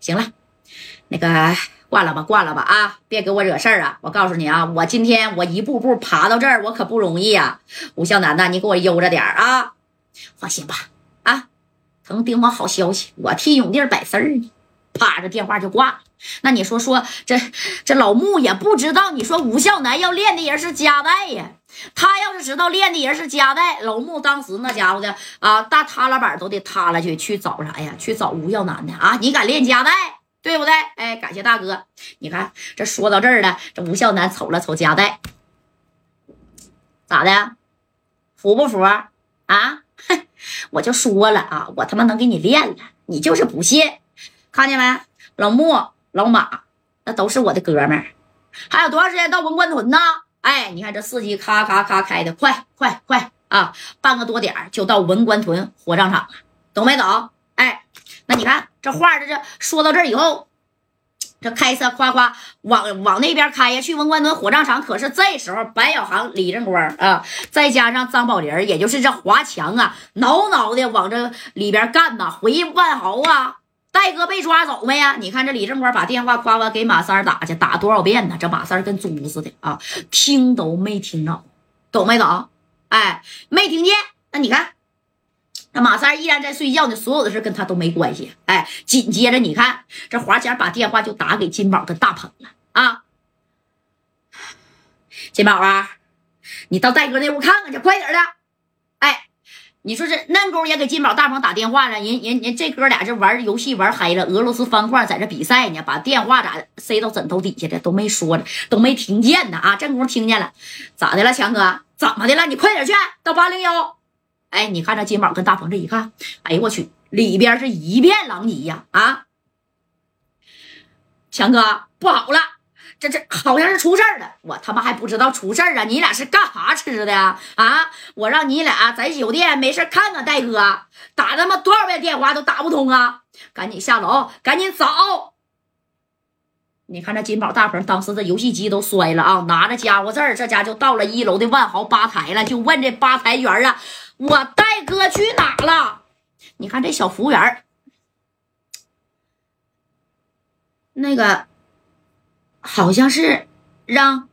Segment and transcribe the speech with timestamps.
[0.00, 0.26] 行了，
[1.08, 1.54] 那个
[1.88, 2.98] 挂了吧，挂了吧啊！
[3.08, 3.98] 别给我惹事儿啊！
[4.00, 7.60] 我告诉你啊，我今天我一步步爬到这儿，我可不容易啊。
[7.96, 9.74] 吴向南呐，你给我悠着点儿啊！
[10.36, 10.74] 放心吧，
[11.24, 11.48] 啊，
[12.04, 14.50] 腾盯我好消息，我替永弟摆事儿呢。
[14.92, 16.00] 啪，这电话就挂。
[16.42, 17.36] 那你说说，这
[17.84, 21.52] 这老穆也不知道，你说吴笑南要练的人是加代呀？
[21.94, 27.94] 他要是知道练的人是加代，老穆当时那家伙的啊，大塌拉板都得塌了去，去找啥呀？
[27.98, 29.18] 去找吴笑南的啊？
[29.20, 29.90] 你敢练加代，
[30.42, 30.72] 对不对？
[30.96, 31.84] 哎，感谢大哥。
[32.20, 35.18] 你看这说到这儿了，这吴笑南瞅了瞅加代，
[37.06, 37.56] 咋的？
[38.36, 39.08] 服不服啊？
[40.08, 40.26] 哼，
[40.70, 43.94] 我就说了啊，我他妈能给你练了，你就是不信。
[44.52, 45.00] 看见没？
[45.36, 46.60] 老莫、老马，
[47.06, 48.06] 那都是我的哥们儿。
[48.68, 49.98] 还有多长时间到文官屯呢？
[50.42, 53.72] 哎，你看这司机咔咔咔开的，快快快啊！
[54.02, 56.28] 半个多点就到文官屯火葬场了，
[56.74, 57.30] 懂没懂？
[57.54, 57.84] 哎，
[58.26, 60.48] 那你看这话，这这说到这儿以后，
[61.40, 64.82] 这开车夸夸往往那边开呀，去文官屯火葬场。
[64.82, 73.60] 可是这时候，白小航、李正光啊，再加上张宝林，也就是这华强啊，挠挠的往这里边干呐，回万豪啊。
[73.92, 75.16] 戴哥被抓走没呀？
[75.20, 78.36] 你看这李正光把电话夸夸给马三打去，打多少遍呢？
[78.40, 79.78] 这马三跟猪似的啊，
[80.10, 81.44] 听都没听着，
[81.92, 82.48] 懂没懂？
[82.88, 83.94] 哎，没听见。
[84.32, 84.72] 那你看，
[85.72, 88.34] 那马三依然在睡觉呢，所有的事跟他都没关系。
[88.46, 93.04] 哎，紧接着你看，这华强把电话就打给金宝跟大鹏了啊。
[95.32, 95.90] 金宝啊，
[96.70, 98.18] 你到戴哥那屋看看去，快点的。
[98.98, 99.26] 哎
[99.84, 109.74] 你说这嫩沟也给金宝大鹏打电话了，人人人这哥俩这玩游戏玩嗨了，俄罗斯方块在这比赛呢，把电话咋塞到枕头底下的都没说了，都没听见呢啊！
[109.74, 110.52] 正宫听见了，
[110.94, 111.80] 咋的了，强哥？
[111.96, 112.46] 怎么的了？
[112.46, 112.92] 你快点去
[113.24, 113.98] 到八零幺。
[114.50, 116.12] 哎，你看这金宝跟大鹏这一看，
[116.44, 118.84] 哎呦我去，里边是一片狼藉呀！
[118.92, 119.24] 啊，
[121.32, 122.38] 强哥不好了。
[123.02, 125.82] 这这好像是出事儿了，我他妈还不知道出事儿啊！
[125.82, 127.12] 你俩是干啥吃的？
[127.56, 127.90] 啊！
[128.14, 130.82] 我让你俩在酒店没事看看戴哥，
[131.16, 133.22] 打他妈多少遍电话都打不通啊！
[133.52, 134.86] 赶紧下楼，赶紧走！
[136.86, 139.44] 你看这金宝大鹏当时这游戏机都摔了啊！
[139.48, 143.80] 拿着家伙事儿，这家就到了一楼的万豪吧台了，就问这吧台员啊
[144.18, 146.02] ：“我戴哥去哪了？”
[146.58, 147.64] 你看这小服务员
[150.92, 151.48] 那个。
[152.62, 153.46] 好像是
[153.84, 154.28] 让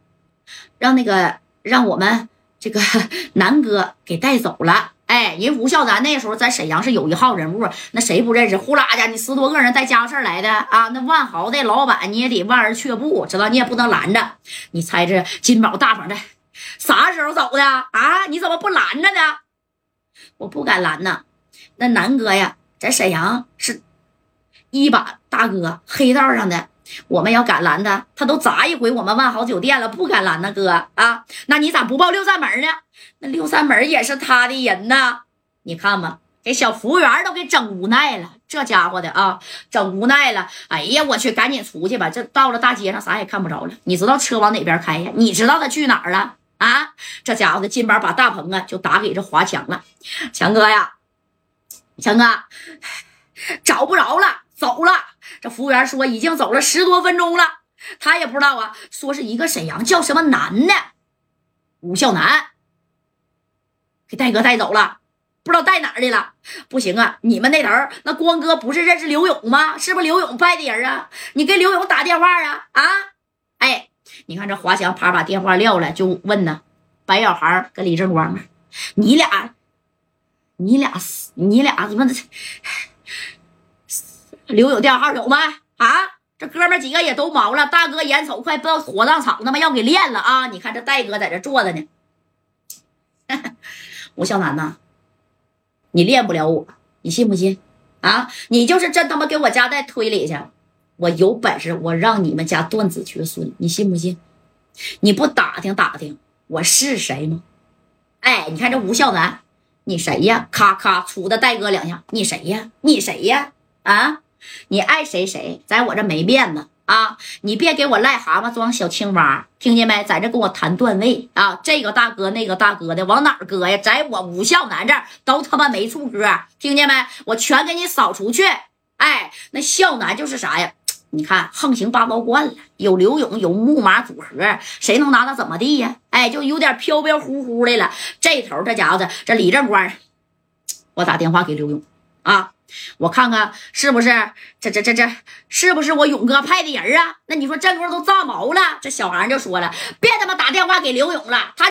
[0.78, 2.29] 让那个让我们
[2.59, 2.79] 这个
[3.34, 4.94] 南哥给带走了。
[5.07, 8.56] 哎，人吴孝南那时候在沈阳是有一号人物，那谁不认识？
[8.56, 10.89] 呼啦家你十多个人带家伙事来的啊！
[10.89, 13.50] 那万豪的老板你也得望而却步，知道？
[13.50, 14.34] 你也不能拦着。
[14.69, 16.16] 你猜这金宝大方的
[16.78, 18.28] 啥时候走的啊？
[18.29, 19.38] 你怎么不拦着呢？
[20.38, 21.23] 我不敢拦呐。
[21.78, 23.81] 那南哥呀，在沈阳是
[24.69, 26.68] 一把大哥，黑道上的。
[27.07, 31.23] 我们要敢拦他，他都砸一回我们万豪酒店了，不敢拦呢哥啊！
[31.47, 32.67] 那你咋不报六扇门呢？
[33.19, 35.22] 那六扇门也是他的人呐！
[35.63, 39.39] 你看吧，给小服务员都给整无奈了，这家伙的啊，
[39.69, 40.47] 整无奈了！
[40.69, 42.09] 哎呀，我去，赶紧出去吧！
[42.09, 43.73] 这到了大街上，啥也看不着了。
[43.83, 45.11] 你知道车往哪边开呀？
[45.16, 46.94] 你知道他去哪儿了啊？
[47.23, 49.83] 这家伙的金宝把大鹏啊就打给这华强了，
[50.33, 50.94] 强哥呀，
[52.00, 52.25] 强哥
[53.63, 54.91] 找不着了，走了。
[55.41, 57.44] 这服务员说已经走了十多分钟了，
[58.00, 58.75] 他也不知道啊。
[58.90, 60.73] 说是一个沈阳叫什么男的
[61.81, 62.47] 吴孝南，
[64.07, 65.00] 给戴哥带走了，
[65.44, 66.34] 不知道带哪儿去了。
[66.68, 67.69] 不行啊，你们那头
[68.03, 69.78] 那光哥不是认识刘勇吗？
[69.78, 71.09] 是不是刘勇派的人啊？
[71.34, 72.84] 你给刘勇打电话啊啊！
[73.59, 73.89] 哎，
[74.25, 76.62] 你看这华强啪把电话撂了，就问呢，
[77.06, 78.38] 白小孩跟李正光，
[78.95, 79.53] 你俩，
[80.57, 80.94] 你俩，
[81.35, 82.06] 你俩怎么？
[84.49, 85.37] 刘勇电话号有吗？
[85.77, 85.87] 啊，
[86.37, 87.67] 这哥们几个也都毛了。
[87.67, 90.47] 大哥眼瞅快到火葬场，他妈要给练了啊！
[90.47, 91.87] 你看这戴哥在这坐着呢。
[94.15, 94.77] 吴笑南呐，
[95.91, 96.67] 你练不了我，
[97.03, 97.59] 你信不信？
[98.01, 100.35] 啊，你就是真他妈给我家带推理去，
[100.97, 104.18] 我有本事我让你们家断子绝孙，你信不信？
[105.01, 107.44] 你不打听打听我是谁吗？
[108.21, 109.41] 哎，你看这吴笑南，
[109.83, 110.47] 你谁呀？
[110.50, 112.71] 咔咔杵的戴哥两下，你谁呀？
[112.81, 113.51] 你谁呀？
[113.83, 114.21] 啊？
[114.69, 117.18] 你爱谁谁，在我这没面子啊！
[117.41, 120.03] 你别给我癞蛤蟆装小青蛙，听见没？
[120.03, 121.59] 在这跟我谈段位啊！
[121.63, 123.77] 这个大哥那个大哥的往哪儿搁呀？
[123.77, 126.27] 在我吴孝南这儿都他妈没处搁，
[126.59, 126.94] 听见没？
[127.25, 128.44] 我全给你扫出去！
[128.97, 130.74] 哎，那孝南就是啥呀？
[131.12, 135.95] 你看横行八道惯了，有刘勇，有木马组合，谁能拿他怎么地呀？
[136.09, 137.91] 哎，就有点飘飘忽忽的了。
[138.19, 139.91] 这头这家伙子，这李正光，
[140.95, 141.81] 我打电话给刘勇
[142.24, 142.51] 啊。
[142.98, 144.10] 我看看是不是
[144.60, 145.10] 这这这这
[145.48, 147.16] 是不是我勇哥派的人啊？
[147.27, 151.69] 那你说这功夫都炸毛了，这小韩就说了，别他妈打电话给刘勇了，他。